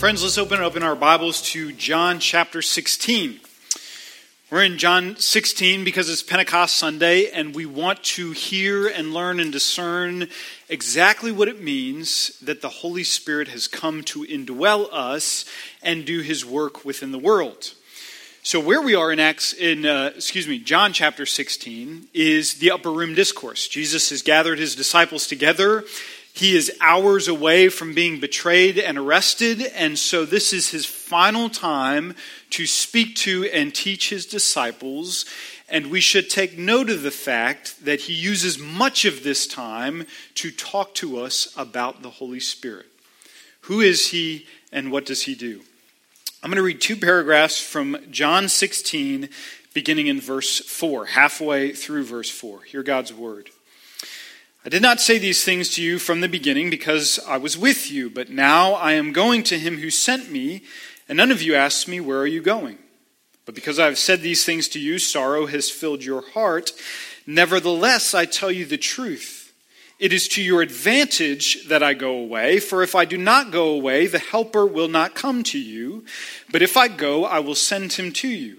[0.00, 3.38] Friends, let's open up in our Bibles to John chapter 16.
[4.50, 9.40] We're in John 16 because it's Pentecost Sunday, and we want to hear and learn
[9.40, 10.28] and discern
[10.70, 15.44] exactly what it means that the Holy Spirit has come to indwell us
[15.82, 17.74] and do his work within the world.
[18.42, 22.70] So, where we are in Acts, in uh, excuse me, John chapter 16, is the
[22.70, 23.68] upper room discourse.
[23.68, 25.84] Jesus has gathered his disciples together
[26.32, 31.48] he is hours away from being betrayed and arrested, and so this is his final
[31.48, 32.14] time
[32.50, 35.24] to speak to and teach his disciples.
[35.68, 40.06] And we should take note of the fact that he uses much of this time
[40.34, 42.86] to talk to us about the Holy Spirit.
[43.62, 45.62] Who is he and what does he do?
[46.42, 49.28] I'm going to read two paragraphs from John 16,
[49.74, 52.62] beginning in verse 4, halfway through verse 4.
[52.62, 53.50] Hear God's word.
[54.62, 57.90] I did not say these things to you from the beginning because I was with
[57.90, 60.64] you, but now I am going to him who sent me,
[61.08, 62.76] and none of you asks me, Where are you going?
[63.46, 66.72] But because I have said these things to you, sorrow has filled your heart.
[67.26, 69.54] Nevertheless, I tell you the truth.
[69.98, 73.68] It is to your advantage that I go away, for if I do not go
[73.68, 76.04] away, the Helper will not come to you.
[76.52, 78.58] But if I go, I will send him to you.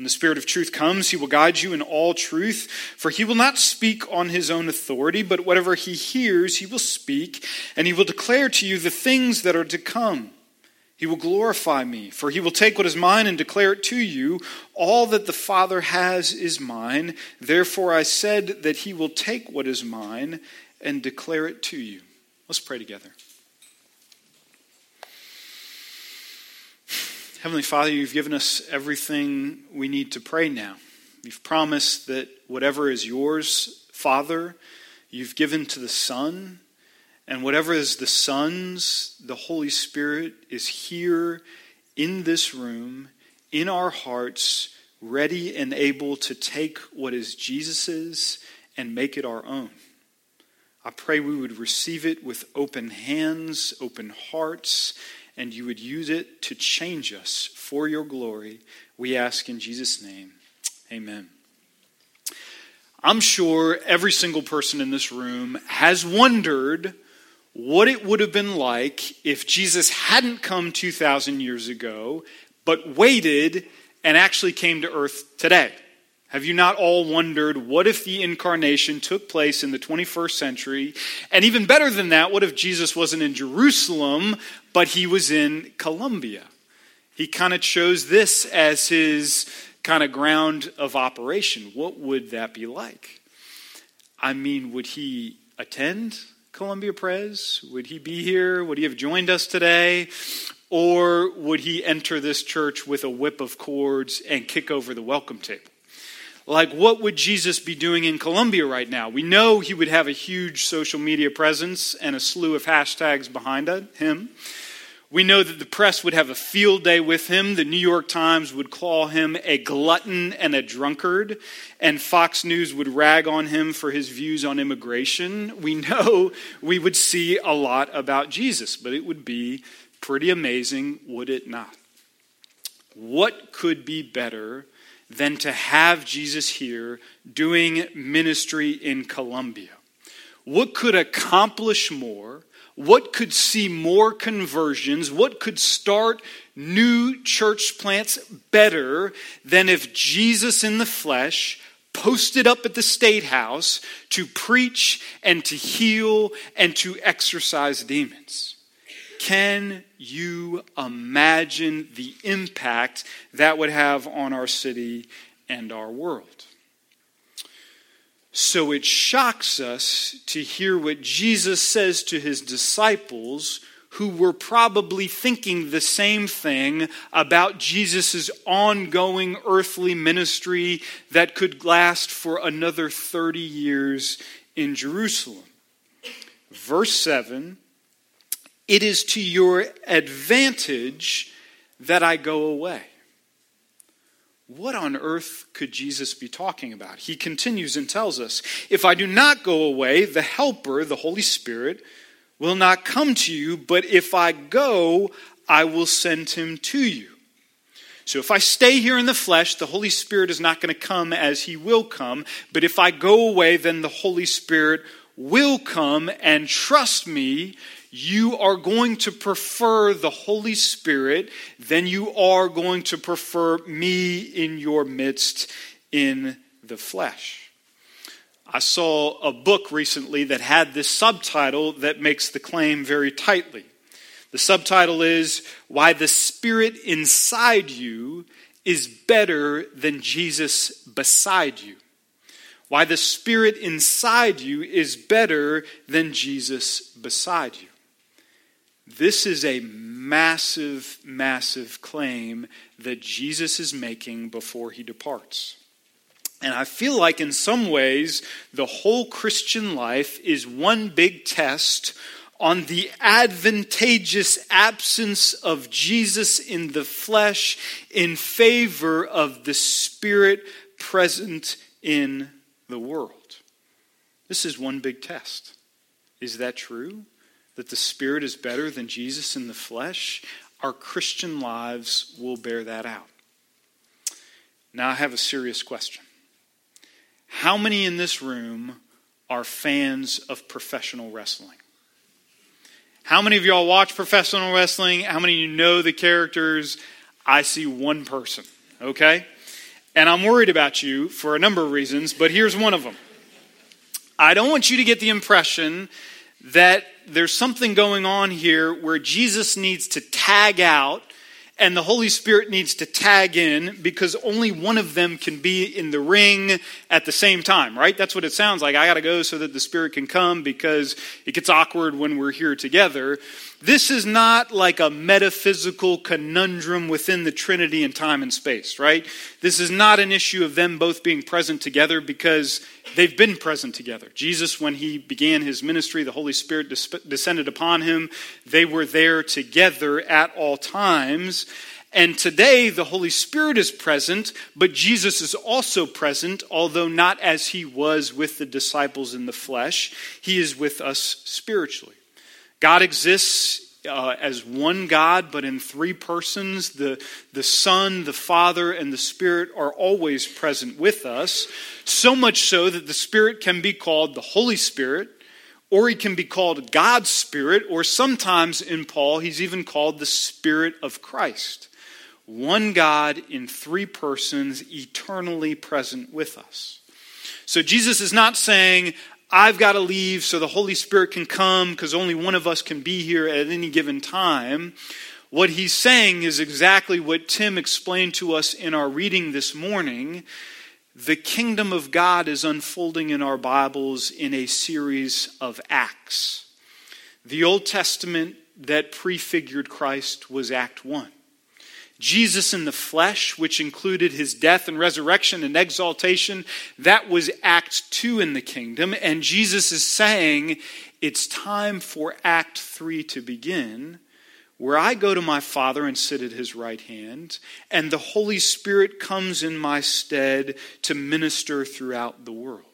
[0.00, 3.22] When the Spirit of truth comes, he will guide you in all truth, for he
[3.22, 7.86] will not speak on his own authority, but whatever he hears, he will speak, and
[7.86, 10.30] he will declare to you the things that are to come.
[10.96, 13.96] He will glorify me, for he will take what is mine and declare it to
[13.96, 14.40] you.
[14.72, 17.14] All that the Father has is mine.
[17.38, 20.40] Therefore, I said that he will take what is mine
[20.80, 22.00] and declare it to you.
[22.48, 23.10] Let's pray together.
[27.42, 30.76] Heavenly Father, you've given us everything we need to pray now.
[31.22, 34.56] You've promised that whatever is yours, Father,
[35.08, 36.60] you've given to the Son.
[37.26, 41.40] And whatever is the Son's, the Holy Spirit is here
[41.96, 43.08] in this room,
[43.50, 44.68] in our hearts,
[45.00, 48.40] ready and able to take what is Jesus's
[48.76, 49.70] and make it our own.
[50.84, 54.92] I pray we would receive it with open hands, open hearts,
[55.40, 58.60] and you would use it to change us for your glory.
[58.98, 60.32] We ask in Jesus' name.
[60.92, 61.30] Amen.
[63.02, 66.92] I'm sure every single person in this room has wondered
[67.54, 72.22] what it would have been like if Jesus hadn't come 2,000 years ago,
[72.66, 73.64] but waited
[74.04, 75.72] and actually came to earth today.
[76.30, 80.94] Have you not all wondered what if the incarnation took place in the 21st century?
[81.32, 84.36] And even better than that, what if Jesus wasn't in Jerusalem,
[84.72, 86.44] but he was in Columbia?
[87.16, 89.44] He kind of chose this as his
[89.82, 91.72] kind of ground of operation.
[91.74, 93.20] What would that be like?
[94.20, 96.20] I mean, would he attend
[96.52, 97.64] Columbia Pres?
[97.72, 98.62] Would he be here?
[98.62, 100.08] Would he have joined us today?
[100.68, 105.02] Or would he enter this church with a whip of cords and kick over the
[105.02, 105.69] welcome table?
[106.50, 109.08] Like, what would Jesus be doing in Columbia right now?
[109.08, 113.32] We know he would have a huge social media presence and a slew of hashtags
[113.32, 114.30] behind him.
[115.12, 117.54] We know that the press would have a field day with him.
[117.54, 121.36] The New York Times would call him a glutton and a drunkard,
[121.78, 125.60] and Fox News would rag on him for his views on immigration.
[125.60, 129.62] We know we would see a lot about Jesus, but it would be
[130.00, 131.76] pretty amazing, would it not?
[132.96, 134.66] What could be better
[135.10, 137.00] than to have Jesus here
[137.30, 139.70] doing ministry in Columbia?
[140.44, 142.44] What could accomplish more?
[142.76, 145.10] What could see more conversions?
[145.10, 146.22] What could start
[146.56, 148.18] new church plants
[148.50, 149.12] better
[149.44, 151.60] than if Jesus in the flesh
[151.92, 153.80] posted up at the state house
[154.10, 158.56] to preach and to heal and to exorcise demons?
[159.20, 165.08] Can you imagine the impact that would have on our city
[165.46, 166.46] and our world?
[168.32, 175.06] So it shocks us to hear what Jesus says to his disciples who were probably
[175.06, 180.80] thinking the same thing about Jesus' ongoing earthly ministry
[181.10, 184.16] that could last for another 30 years
[184.56, 185.44] in Jerusalem.
[186.50, 187.58] Verse 7
[188.70, 191.32] it is to your advantage
[191.80, 192.82] that I go away.
[194.46, 197.00] what on earth could Jesus be talking about?
[197.00, 201.22] He continues and tells us If I do not go away, the Helper, the Holy
[201.22, 201.82] Spirit,
[202.38, 205.10] will not come to you, but if I go,
[205.48, 207.10] I will send him to you.
[208.04, 210.80] So if I stay here in the flesh, the Holy Spirit is not going to
[210.80, 212.24] come as he will come.
[212.52, 214.82] But if I go away, then the Holy Spirit
[215.16, 216.10] will come.
[216.20, 217.56] And trust me,
[217.90, 224.20] you are going to prefer the Holy Spirit than you are going to prefer me
[224.20, 225.50] in your midst
[225.90, 227.50] in the flesh.
[228.46, 233.64] I saw a book recently that had this subtitle that makes the claim very tightly.
[234.32, 238.26] The subtitle is Why the Spirit Inside You
[238.64, 241.76] is Better Than Jesus Beside You.
[242.70, 247.66] Why the Spirit inside you is better than Jesus beside you.
[248.98, 252.46] This is a massive, massive claim
[252.78, 255.56] that Jesus is making before he departs.
[256.42, 261.92] And I feel like, in some ways, the whole Christian life is one big test
[262.40, 267.58] on the advantageous absence of Jesus in the flesh
[267.90, 270.42] in favor of the Spirit
[270.78, 272.30] present in
[272.68, 273.36] the world.
[274.28, 275.54] This is one big test.
[276.20, 277.04] Is that true?
[277.60, 280.22] That the Spirit is better than Jesus in the flesh?
[280.62, 283.06] Our Christian lives will bear that out.
[284.72, 286.02] Now, I have a serious question.
[287.26, 288.76] How many in this room
[289.28, 291.58] are fans of professional wrestling?
[293.02, 295.00] How many of y'all watch professional wrestling?
[295.00, 296.78] How many of you know the characters?
[297.26, 298.44] I see one person,
[298.80, 299.26] okay?
[299.94, 302.96] And I'm worried about you for a number of reasons, but here's one of them.
[304.18, 305.90] I don't want you to get the impression
[306.42, 311.02] that there's something going on here where Jesus needs to tag out
[311.60, 315.64] and the Holy Spirit needs to tag in because only one of them can be
[315.64, 317.96] in the ring at the same time, right?
[317.96, 318.74] That's what it sounds like.
[318.74, 322.16] I got to go so that the Spirit can come because it gets awkward when
[322.16, 323.18] we're here together.
[323.62, 329.06] This is not like a metaphysical conundrum within the Trinity in time and space, right?
[329.42, 332.64] This is not an issue of them both being present together because
[332.96, 334.08] they've been present together.
[334.14, 336.70] Jesus, when he began his ministry, the Holy Spirit
[337.06, 338.08] descended upon him.
[338.46, 341.44] They were there together at all times.
[341.92, 347.48] And today, the Holy Spirit is present, but Jesus is also present, although not as
[347.48, 349.92] he was with the disciples in the flesh.
[350.22, 351.96] He is with us spiritually.
[352.60, 356.70] God exists uh, as one God, but in three persons.
[356.70, 357.02] The,
[357.32, 361.48] the Son, the Father, and the Spirit are always present with us.
[361.84, 365.08] So much so that the Spirit can be called the Holy Spirit,
[365.70, 370.06] or he can be called God's Spirit, or sometimes in Paul, he's even called the
[370.06, 371.68] Spirit of Christ.
[372.26, 376.80] One God in three persons, eternally present with us.
[377.46, 378.94] So Jesus is not saying,
[379.32, 382.62] I've got to leave so the Holy Spirit can come because only one of us
[382.62, 384.74] can be here at any given time.
[385.30, 390.24] What he's saying is exactly what Tim explained to us in our reading this morning.
[390.96, 396.46] The kingdom of God is unfolding in our Bibles in a series of acts.
[397.24, 401.12] The Old Testament that prefigured Christ was Act 1.
[402.00, 406.44] Jesus in the flesh, which included his death and resurrection and exaltation,
[406.78, 408.94] that was Act 2 in the kingdom.
[409.00, 410.56] And Jesus is saying,
[411.00, 414.00] it's time for Act 3 to begin,
[414.56, 417.38] where I go to my Father and sit at his right hand,
[417.70, 422.64] and the Holy Spirit comes in my stead to minister throughout the world.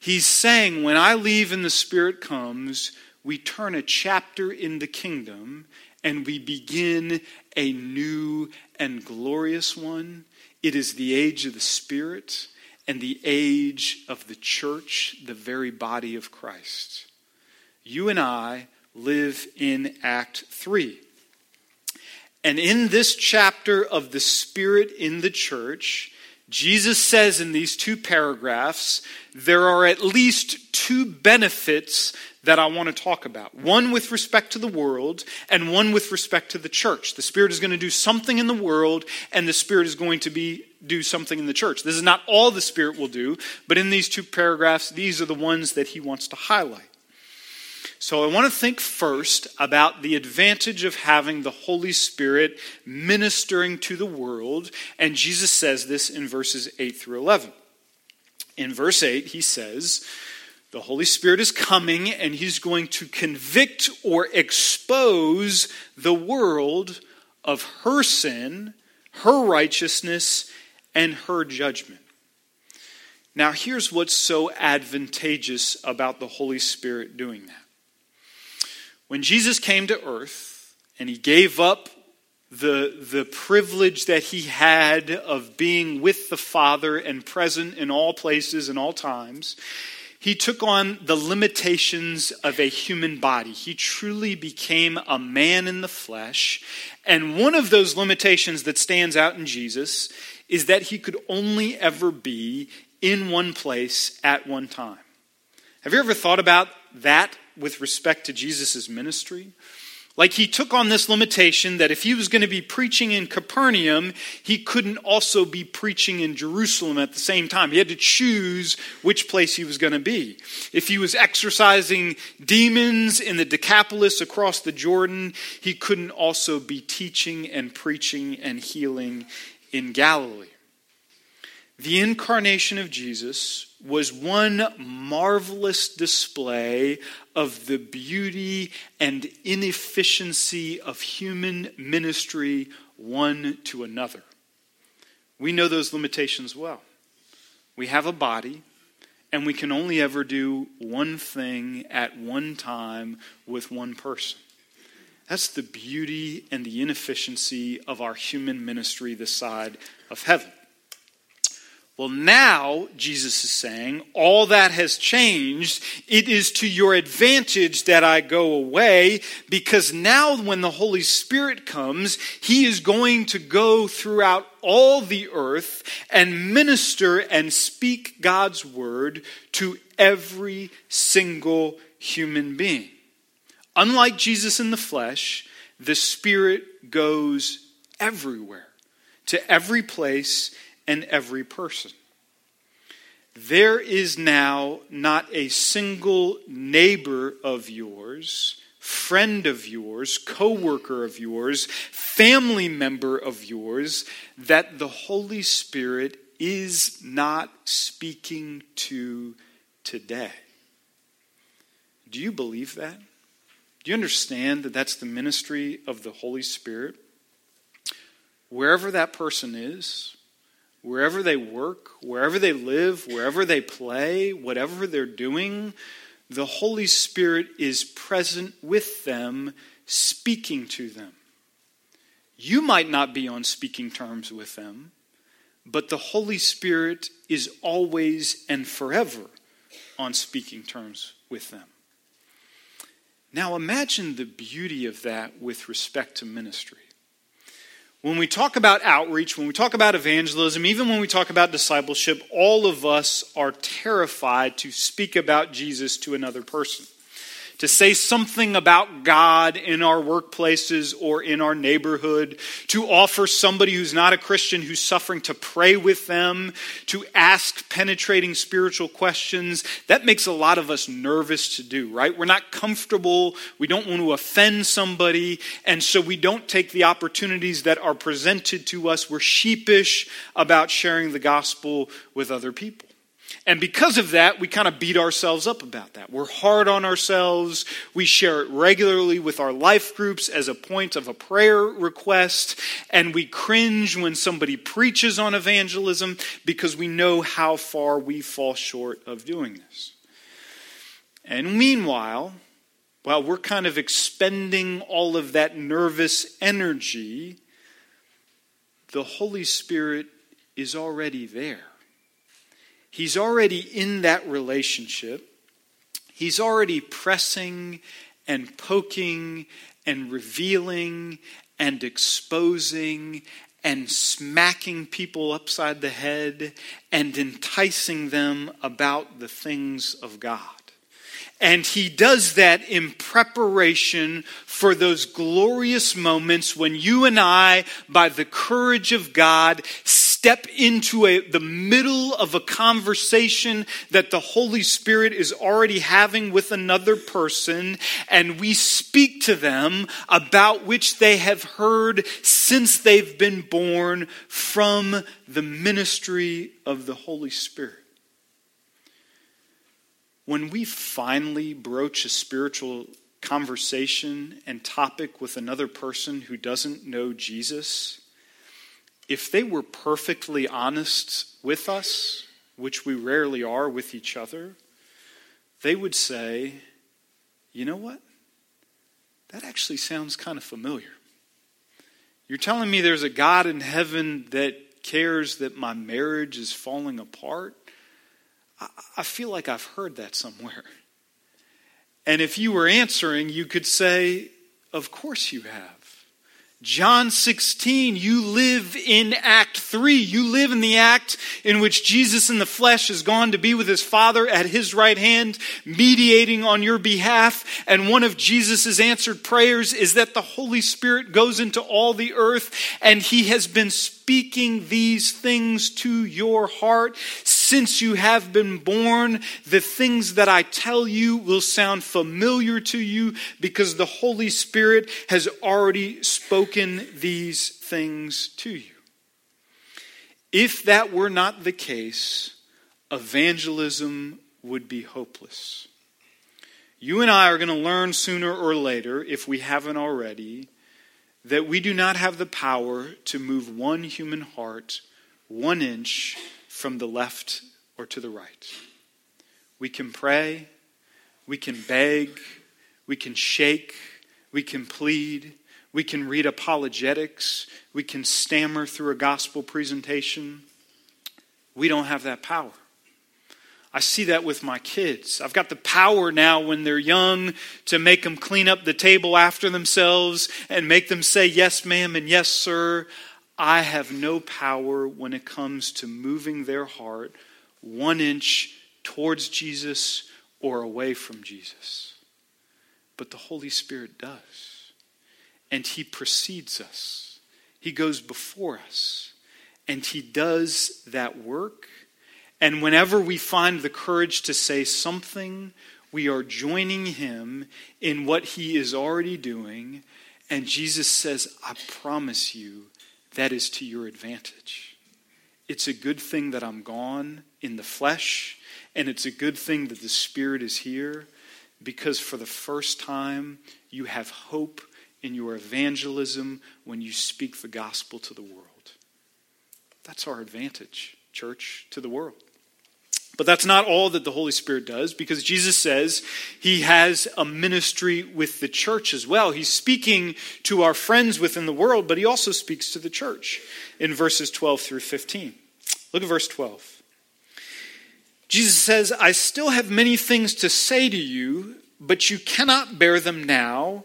[0.00, 2.92] He's saying, when I leave and the Spirit comes,
[3.24, 5.66] we turn a chapter in the kingdom
[6.08, 7.20] and we begin
[7.54, 10.24] a new and glorious one.
[10.62, 12.48] It is the age of the Spirit
[12.86, 17.08] and the age of the church, the very body of Christ.
[17.84, 20.98] You and I live in Act 3.
[22.42, 26.12] And in this chapter of the Spirit in the church,
[26.48, 29.02] Jesus says in these two paragraphs,
[29.34, 32.14] there are at least two benefits
[32.48, 33.54] that I want to talk about.
[33.54, 37.14] One with respect to the world, and one with respect to the church.
[37.14, 40.20] The Spirit is going to do something in the world, and the Spirit is going
[40.20, 41.82] to be do something in the church.
[41.82, 43.36] This is not all the Spirit will do,
[43.66, 46.88] but in these two paragraphs, these are the ones that he wants to highlight.
[47.98, 53.76] So I want to think first about the advantage of having the Holy Spirit ministering
[53.80, 54.70] to the world.
[54.98, 57.52] And Jesus says this in verses 8 through 11.
[58.56, 60.04] In verse 8, he says,
[60.70, 67.00] The Holy Spirit is coming and he's going to convict or expose the world
[67.42, 68.74] of her sin,
[69.12, 70.50] her righteousness,
[70.94, 72.00] and her judgment.
[73.34, 77.64] Now, here's what's so advantageous about the Holy Spirit doing that.
[79.06, 81.88] When Jesus came to earth and he gave up
[82.50, 88.12] the, the privilege that he had of being with the Father and present in all
[88.12, 89.56] places and all times,
[90.20, 93.52] he took on the limitations of a human body.
[93.52, 96.62] He truly became a man in the flesh.
[97.06, 100.12] And one of those limitations that stands out in Jesus
[100.48, 102.68] is that he could only ever be
[103.00, 104.98] in one place at one time.
[105.82, 109.52] Have you ever thought about that with respect to Jesus' ministry?
[110.18, 113.28] Like he took on this limitation that if he was going to be preaching in
[113.28, 117.70] Capernaum, he couldn't also be preaching in Jerusalem at the same time.
[117.70, 120.36] He had to choose which place he was going to be.
[120.72, 126.80] If he was exorcising demons in the Decapolis across the Jordan, he couldn't also be
[126.80, 129.24] teaching and preaching and healing
[129.70, 130.48] in Galilee.
[131.78, 136.98] The incarnation of Jesus was one marvelous display
[137.36, 144.22] of the beauty and inefficiency of human ministry one to another.
[145.38, 146.82] We know those limitations well.
[147.76, 148.62] We have a body,
[149.32, 154.38] and we can only ever do one thing at one time with one person.
[155.28, 159.78] That's the beauty and the inefficiency of our human ministry this side
[160.10, 160.50] of heaven.
[161.98, 165.82] Well, now, Jesus is saying, all that has changed.
[166.06, 171.66] It is to your advantage that I go away because now, when the Holy Spirit
[171.66, 178.64] comes, He is going to go throughout all the earth and minister and speak God's
[178.64, 182.90] word to every single human being.
[183.74, 185.48] Unlike Jesus in the flesh,
[185.80, 187.66] the Spirit goes
[187.98, 188.68] everywhere,
[189.26, 190.54] to every place
[190.88, 191.92] and every person.
[193.36, 201.66] There is now not a single neighbor of yours, friend of yours, coworker of yours,
[201.66, 209.36] family member of yours that the Holy Spirit is not speaking to
[209.84, 210.32] today.
[212.10, 212.98] Do you believe that?
[213.84, 216.96] Do you understand that that's the ministry of the Holy Spirit?
[218.48, 220.16] Wherever that person is,
[220.82, 225.74] wherever they work, wherever they live, wherever they play, whatever they're doing,
[226.30, 229.54] the Holy Spirit is present with them,
[229.86, 231.12] speaking to them.
[232.36, 234.92] You might not be on speaking terms with them,
[235.66, 239.26] but the Holy Spirit is always and forever
[239.98, 241.64] on speaking terms with them.
[243.32, 246.78] Now imagine the beauty of that with respect to ministry.
[248.02, 251.50] When we talk about outreach, when we talk about evangelism, even when we talk about
[251.50, 256.86] discipleship, all of us are terrified to speak about Jesus to another person
[257.58, 262.38] to say something about God in our workplaces or in our neighborhood,
[262.68, 266.52] to offer somebody who's not a Christian who's suffering to pray with them,
[266.86, 269.64] to ask penetrating spiritual questions.
[269.88, 272.16] That makes a lot of us nervous to do, right?
[272.16, 273.34] We're not comfortable.
[273.58, 275.40] We don't want to offend somebody.
[275.64, 279.10] And so we don't take the opportunities that are presented to us.
[279.10, 282.87] We're sheepish about sharing the gospel with other people.
[283.46, 286.10] And because of that, we kind of beat ourselves up about that.
[286.10, 287.64] We're hard on ourselves.
[287.94, 292.58] We share it regularly with our life groups as a point of a prayer request.
[292.90, 298.54] And we cringe when somebody preaches on evangelism because we know how far we fall
[298.54, 299.92] short of doing this.
[301.24, 302.32] And meanwhile,
[303.02, 307.38] while we're kind of expending all of that nervous energy,
[308.92, 310.06] the Holy Spirit
[310.56, 311.67] is already there.
[312.90, 315.28] He's already in that relationship.
[316.12, 317.80] He's already pressing
[318.26, 319.46] and poking
[319.86, 321.18] and revealing
[321.58, 323.22] and exposing
[323.64, 326.52] and smacking people upside the head
[326.92, 330.57] and enticing them about the things of God.
[331.40, 338.08] And he does that in preparation for those glorious moments when you and I, by
[338.08, 344.64] the courage of God, step into a, the middle of a conversation that the Holy
[344.64, 347.78] Spirit is already having with another person,
[348.08, 355.04] and we speak to them about which they have heard since they've been born from
[355.28, 357.87] the ministry of the Holy Spirit
[360.28, 362.86] when we finally broach a spiritual
[363.22, 368.02] conversation and topic with another person who doesn't know Jesus,
[369.08, 374.54] if they were perfectly honest with us, which we rarely are with each other,
[375.62, 376.52] they would say,
[377.54, 378.02] you know what?
[379.30, 380.92] That actually sounds kind of familiar.
[382.28, 387.00] You're telling me there's a God in heaven that cares that my marriage is falling
[387.00, 387.56] apart?
[388.96, 390.64] I feel like I've heard that somewhere.
[392.06, 394.30] And if you were answering, you could say,
[394.72, 395.78] Of course you have.
[396.60, 399.94] John 16, you live in Act 3.
[399.94, 403.54] You live in the act in which Jesus in the flesh has gone to be
[403.54, 407.62] with his Father at his right hand, mediating on your behalf.
[407.68, 412.14] And one of Jesus' answered prayers is that the Holy Spirit goes into all the
[412.14, 416.96] earth and he has been speaking these things to your heart.
[417.48, 422.78] Since you have been born, the things that I tell you will sound familiar to
[422.78, 428.74] you because the Holy Spirit has already spoken these things to you.
[430.30, 432.36] If that were not the case,
[432.90, 435.68] evangelism would be hopeless.
[436.78, 440.50] You and I are going to learn sooner or later, if we haven't already,
[441.24, 444.82] that we do not have the power to move one human heart
[445.28, 446.16] one inch
[446.58, 447.42] from the left
[447.78, 448.52] or to the right.
[449.60, 450.48] We can pray,
[451.24, 452.18] we can beg,
[452.84, 453.76] we can shake,
[454.32, 455.34] we can plead,
[455.72, 460.42] we can read apologetics, we can stammer through a gospel presentation.
[461.54, 462.50] We don't have that power.
[463.72, 465.20] I see that with my kids.
[465.20, 467.34] I've got the power now when they're young
[467.66, 471.94] to make them clean up the table after themselves and make them say, Yes, ma'am,
[471.94, 472.88] and yes, sir.
[473.38, 477.14] I have no power when it comes to moving their heart
[477.60, 480.08] one inch towards Jesus
[480.40, 481.94] or away from Jesus.
[482.96, 484.72] But the Holy Spirit does.
[485.50, 487.20] And He precedes us,
[487.60, 489.12] He goes before us,
[489.66, 491.66] and He does that work
[492.40, 495.52] and whenever we find the courage to say something,
[495.90, 497.46] we are joining him
[497.80, 499.82] in what he is already doing.
[500.30, 502.66] And Jesus says, I promise you,
[503.14, 504.76] that is to your advantage.
[505.48, 508.38] It's a good thing that I'm gone in the flesh,
[508.74, 511.06] and it's a good thing that the Spirit is here
[511.62, 513.38] because for the first time,
[513.70, 514.60] you have hope
[515.02, 518.72] in your evangelism when you speak the gospel to the world.
[519.84, 522.22] That's our advantage, church, to the world.
[523.18, 526.04] But that's not all that the Holy Spirit does because Jesus says
[526.40, 529.32] he has a ministry with the church as well.
[529.32, 533.40] He's speaking to our friends within the world, but he also speaks to the church
[533.80, 535.34] in verses 12 through 15.
[535.92, 536.80] Look at verse 12.
[538.28, 543.00] Jesus says, I still have many things to say to you, but you cannot bear
[543.00, 543.84] them now.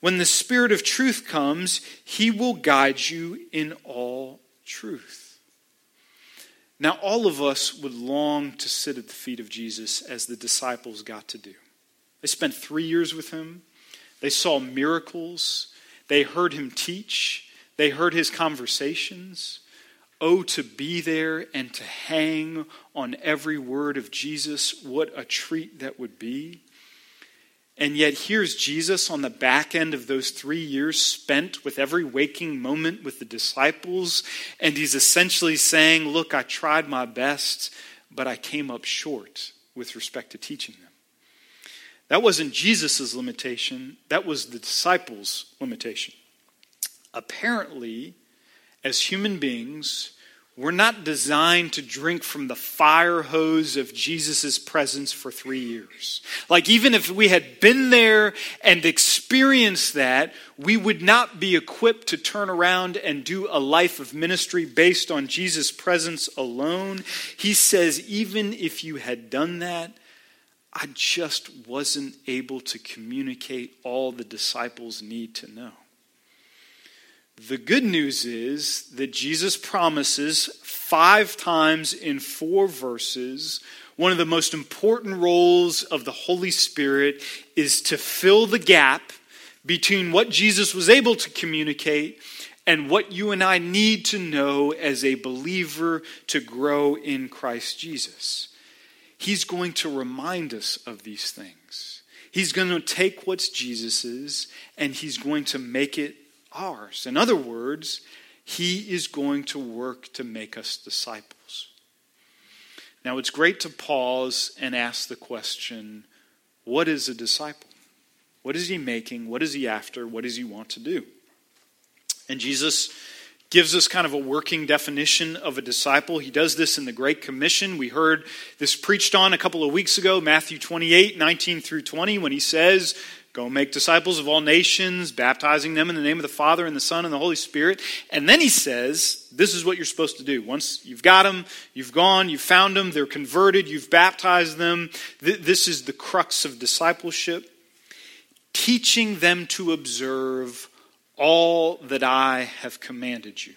[0.00, 5.19] When the Spirit of truth comes, he will guide you in all truth.
[6.82, 10.34] Now, all of us would long to sit at the feet of Jesus as the
[10.34, 11.52] disciples got to do.
[12.22, 13.62] They spent three years with him,
[14.20, 15.68] they saw miracles,
[16.08, 19.60] they heard him teach, they heard his conversations.
[20.22, 25.78] Oh, to be there and to hang on every word of Jesus, what a treat
[25.78, 26.62] that would be.
[27.80, 32.04] And yet, here's Jesus on the back end of those three years spent with every
[32.04, 34.22] waking moment with the disciples.
[34.60, 37.72] And he's essentially saying, Look, I tried my best,
[38.10, 40.90] but I came up short with respect to teaching them.
[42.08, 46.12] That wasn't Jesus' limitation, that was the disciples' limitation.
[47.14, 48.14] Apparently,
[48.84, 50.10] as human beings,
[50.56, 56.20] we're not designed to drink from the fire hose of Jesus' presence for three years.
[56.50, 62.08] Like, even if we had been there and experienced that, we would not be equipped
[62.08, 67.04] to turn around and do a life of ministry based on Jesus' presence alone.
[67.38, 69.92] He says, even if you had done that,
[70.72, 75.72] I just wasn't able to communicate all the disciples need to know.
[77.48, 83.60] The good news is that Jesus promises five times in four verses
[83.96, 87.22] one of the most important roles of the Holy Spirit
[87.56, 89.12] is to fill the gap
[89.64, 92.20] between what Jesus was able to communicate
[92.66, 97.78] and what you and I need to know as a believer to grow in Christ
[97.78, 98.48] Jesus.
[99.16, 102.02] He's going to remind us of these things.
[102.30, 106.16] He's going to take what's Jesus's and he's going to make it
[106.52, 107.06] ours.
[107.06, 108.00] In other words,
[108.44, 111.68] He is going to work to make us disciples.
[113.04, 116.04] Now, it's great to pause and ask the question
[116.64, 117.68] what is a disciple?
[118.42, 119.28] What is he making?
[119.28, 120.06] What is he after?
[120.06, 121.04] What does he want to do?
[122.28, 122.90] And Jesus
[123.50, 126.20] gives us kind of a working definition of a disciple.
[126.20, 127.76] He does this in the Great Commission.
[127.76, 128.24] We heard
[128.58, 132.40] this preached on a couple of weeks ago, Matthew 28 19 through 20, when he
[132.40, 132.94] says,
[133.32, 136.74] Go make disciples of all nations, baptizing them in the name of the Father and
[136.74, 137.80] the Son and the Holy Spirit.
[138.10, 140.42] And then he says, This is what you're supposed to do.
[140.42, 144.90] Once you've got them, you've gone, you've found them, they're converted, you've baptized them.
[145.20, 147.48] This is the crux of discipleship.
[148.52, 150.68] Teaching them to observe
[151.16, 153.54] all that I have commanded you.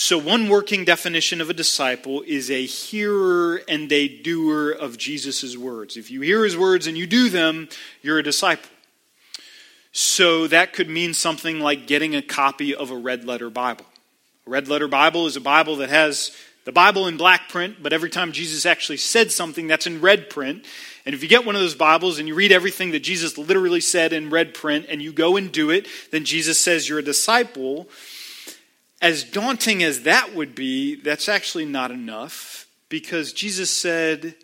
[0.00, 5.56] So, one working definition of a disciple is a hearer and a doer of Jesus'
[5.56, 5.96] words.
[5.96, 7.68] If you hear his words and you do them,
[8.00, 8.70] you're a disciple.
[9.90, 13.86] So, that could mean something like getting a copy of a red letter Bible.
[14.46, 16.30] A red letter Bible is a Bible that has
[16.64, 20.30] the Bible in black print, but every time Jesus actually said something, that's in red
[20.30, 20.64] print.
[21.06, 23.80] And if you get one of those Bibles and you read everything that Jesus literally
[23.80, 27.02] said in red print and you go and do it, then Jesus says you're a
[27.02, 27.88] disciple
[29.00, 34.34] as daunting as that would be, that's actually not enough because Jesus said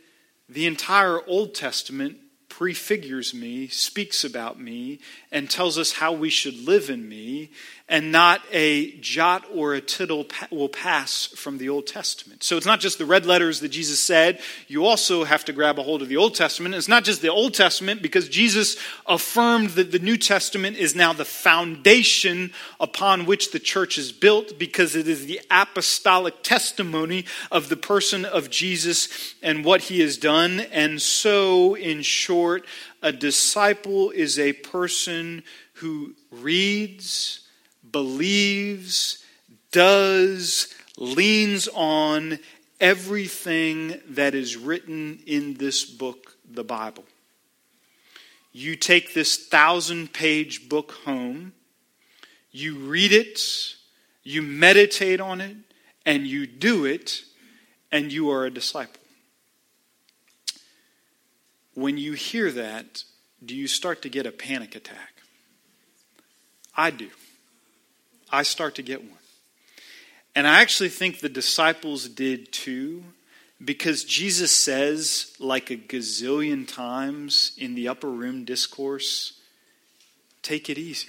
[0.49, 5.01] the entire Old Testament prefigures me, speaks about me,
[5.33, 7.51] and tells us how we should live in me
[7.87, 12.43] and not a jot or a tittle will pass from the Old Testament.
[12.43, 14.41] So it's not just the red letters that Jesus said.
[14.69, 16.75] You also have to grab a hold of the Old Testament.
[16.75, 21.13] It's not just the Old Testament because Jesus affirmed that the New Testament is now
[21.13, 27.69] the foundation upon which the church is built because it is the apostolic testimony of
[27.69, 30.61] the person of Jesus and what he has done.
[30.73, 32.65] And so, in short,
[33.03, 35.43] a disciple is a person
[35.75, 37.44] who reads,
[37.95, 39.25] believes,
[39.71, 42.41] does, leans on
[42.81, 47.05] everything that is written in this book, the Bible.
[48.53, 51.53] You take this thousand page book home,
[52.51, 53.41] you read it,
[54.25, 55.57] you meditate on it,
[56.05, 57.23] and you do it,
[57.93, 59.01] and you are a disciple.
[61.75, 63.05] When you hear that,
[63.45, 65.23] do you start to get a panic attack?
[66.77, 67.11] I do.
[68.35, 69.19] I start to get one.
[70.35, 73.05] And I actually think the disciples did too,
[73.65, 79.41] because Jesus says, like a gazillion times in the upper room discourse,
[80.43, 81.09] take it easy.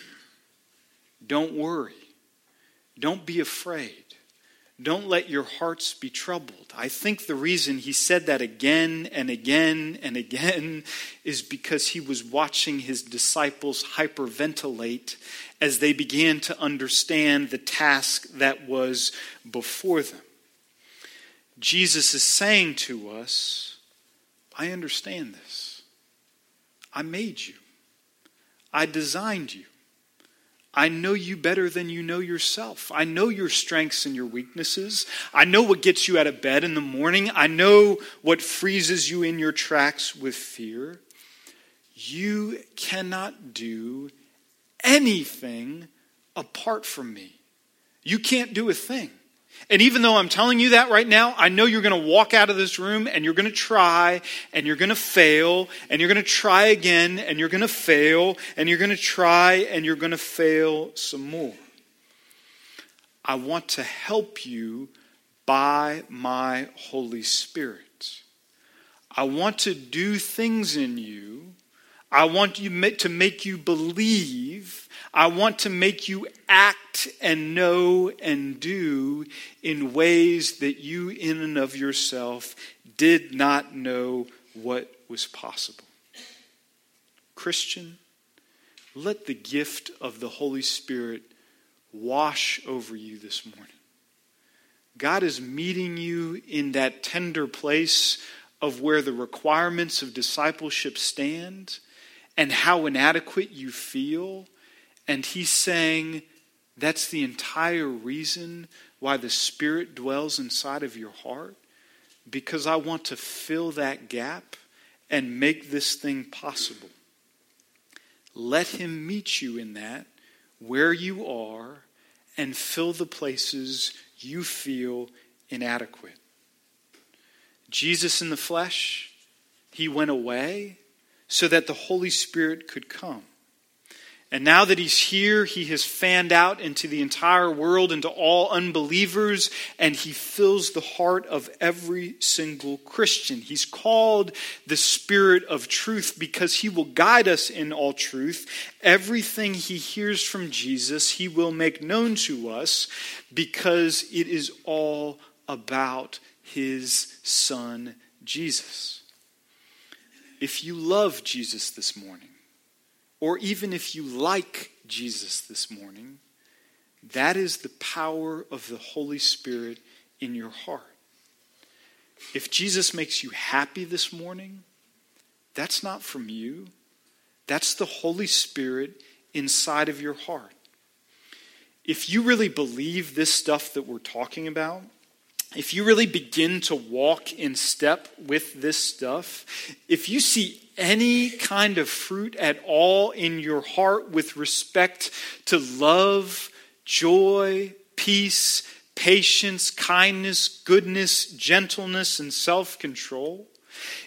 [1.26, 1.94] Don't worry.
[3.00, 4.05] Don't be afraid.
[4.82, 6.74] Don't let your hearts be troubled.
[6.76, 10.84] I think the reason he said that again and again and again
[11.24, 15.16] is because he was watching his disciples hyperventilate
[15.62, 19.14] as they began to understand the task that was
[19.50, 20.20] before them.
[21.58, 23.78] Jesus is saying to us,
[24.58, 25.84] I understand this.
[26.94, 27.56] I made you,
[28.74, 29.66] I designed you.
[30.76, 32.92] I know you better than you know yourself.
[32.94, 35.06] I know your strengths and your weaknesses.
[35.34, 37.32] I know what gets you out of bed in the morning.
[37.34, 41.00] I know what freezes you in your tracks with fear.
[41.94, 44.10] You cannot do
[44.84, 45.88] anything
[46.36, 47.40] apart from me.
[48.04, 49.10] You can't do a thing.
[49.70, 52.34] And even though I'm telling you that right now, I know you're going to walk
[52.34, 54.22] out of this room and you're going to try
[54.54, 57.68] and you're going to fail and you're going to try again and you're going to
[57.68, 61.56] fail and you're going to try and you're going to fail some more.
[63.24, 64.90] I want to help you
[65.48, 68.22] by my Holy Spirit.
[69.10, 71.54] I want to do things in you.
[72.12, 74.85] I want you to make you believe
[75.16, 79.26] I want to make you act and know and do
[79.64, 82.54] in ways that you, in and of yourself,
[82.98, 85.86] did not know what was possible.
[87.34, 87.98] Christian,
[88.94, 91.22] let the gift of the Holy Spirit
[91.94, 93.72] wash over you this morning.
[94.98, 98.18] God is meeting you in that tender place
[98.62, 101.80] of where the requirements of discipleship stand
[102.36, 104.46] and how inadequate you feel
[105.08, 106.24] and he's saying
[106.78, 108.68] that's the entire reason
[109.00, 111.56] why the Spirit dwells inside of your heart,
[112.30, 114.56] because I want to fill that gap
[115.10, 116.90] and make this thing possible.
[118.34, 120.08] Let him meet you in that,
[120.60, 121.84] where you are,
[122.38, 125.10] and fill the places you feel
[125.50, 126.18] inadequate.
[127.70, 129.14] Jesus in the flesh,
[129.72, 130.80] he went away
[131.28, 133.24] so that the Holy Spirit could come.
[134.36, 138.50] And now that he's here, he has fanned out into the entire world, into all
[138.50, 143.40] unbelievers, and he fills the heart of every single Christian.
[143.40, 144.34] He's called
[144.68, 148.46] the Spirit of truth because he will guide us in all truth.
[148.82, 152.90] Everything he hears from Jesus, he will make known to us
[153.34, 155.18] because it is all
[155.48, 157.96] about his Son,
[158.26, 159.02] Jesus.
[160.42, 162.28] If you love Jesus this morning,
[163.26, 166.20] or even if you like Jesus this morning,
[167.02, 169.80] that is the power of the Holy Spirit
[170.20, 170.84] in your heart.
[172.36, 174.62] If Jesus makes you happy this morning,
[175.56, 176.68] that's not from you.
[177.48, 179.02] That's the Holy Spirit
[179.34, 180.54] inside of your heart.
[181.84, 184.84] If you really believe this stuff that we're talking about,
[185.56, 189.46] if you really begin to walk in step with this stuff,
[189.88, 195.12] if you see any kind of fruit at all in your heart with respect
[195.46, 196.50] to love,
[196.84, 198.64] joy, peace,
[198.96, 203.48] patience, kindness, goodness, gentleness, and self control,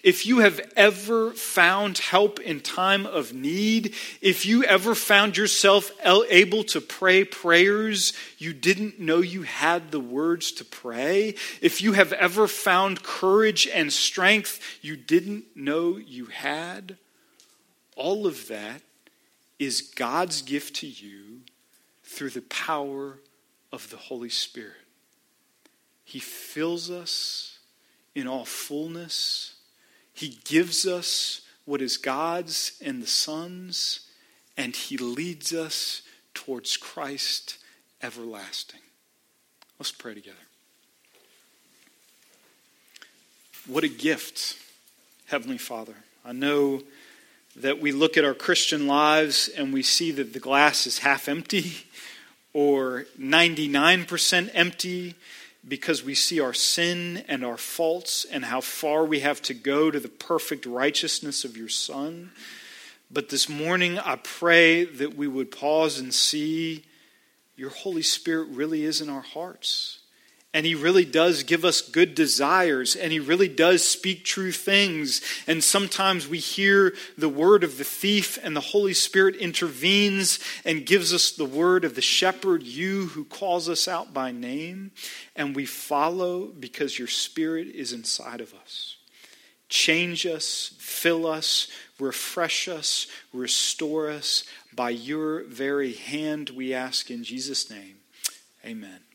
[0.02, 5.90] if you have ever found help in time of need, if you ever found yourself
[6.04, 11.92] able to pray prayers you didn't know you had the words to pray, if you
[11.92, 16.96] have ever found courage and strength you didn't know you had,
[17.96, 18.82] all of that
[19.58, 21.40] is God's gift to you
[22.04, 23.18] through the power
[23.72, 24.72] of the Holy Spirit.
[26.04, 27.58] He fills us
[28.14, 29.54] in all fullness
[30.18, 34.00] he gives us what is God's and the Son's,
[34.56, 36.02] and He leads us
[36.34, 37.56] towards Christ
[38.02, 38.80] everlasting.
[39.78, 40.36] Let's pray together.
[43.68, 44.56] What a gift,
[45.26, 45.94] Heavenly Father.
[46.24, 46.82] I know
[47.54, 51.28] that we look at our Christian lives and we see that the glass is half
[51.28, 51.74] empty
[52.52, 55.14] or 99% empty
[55.68, 59.90] because we see our sin and our faults and how far we have to go
[59.90, 62.30] to the perfect righteousness of your Son.
[63.10, 66.84] But this morning, I pray that we would pause and see
[67.56, 69.97] your Holy Spirit really is in our hearts.
[70.58, 75.22] And he really does give us good desires, and he really does speak true things.
[75.46, 80.84] And sometimes we hear the word of the thief, and the Holy Spirit intervenes and
[80.84, 84.90] gives us the word of the shepherd, you who calls us out by name.
[85.36, 88.96] And we follow because your spirit is inside of us.
[89.68, 91.68] Change us, fill us,
[92.00, 94.42] refresh us, restore us
[94.74, 97.98] by your very hand, we ask in Jesus' name.
[98.64, 99.07] Amen.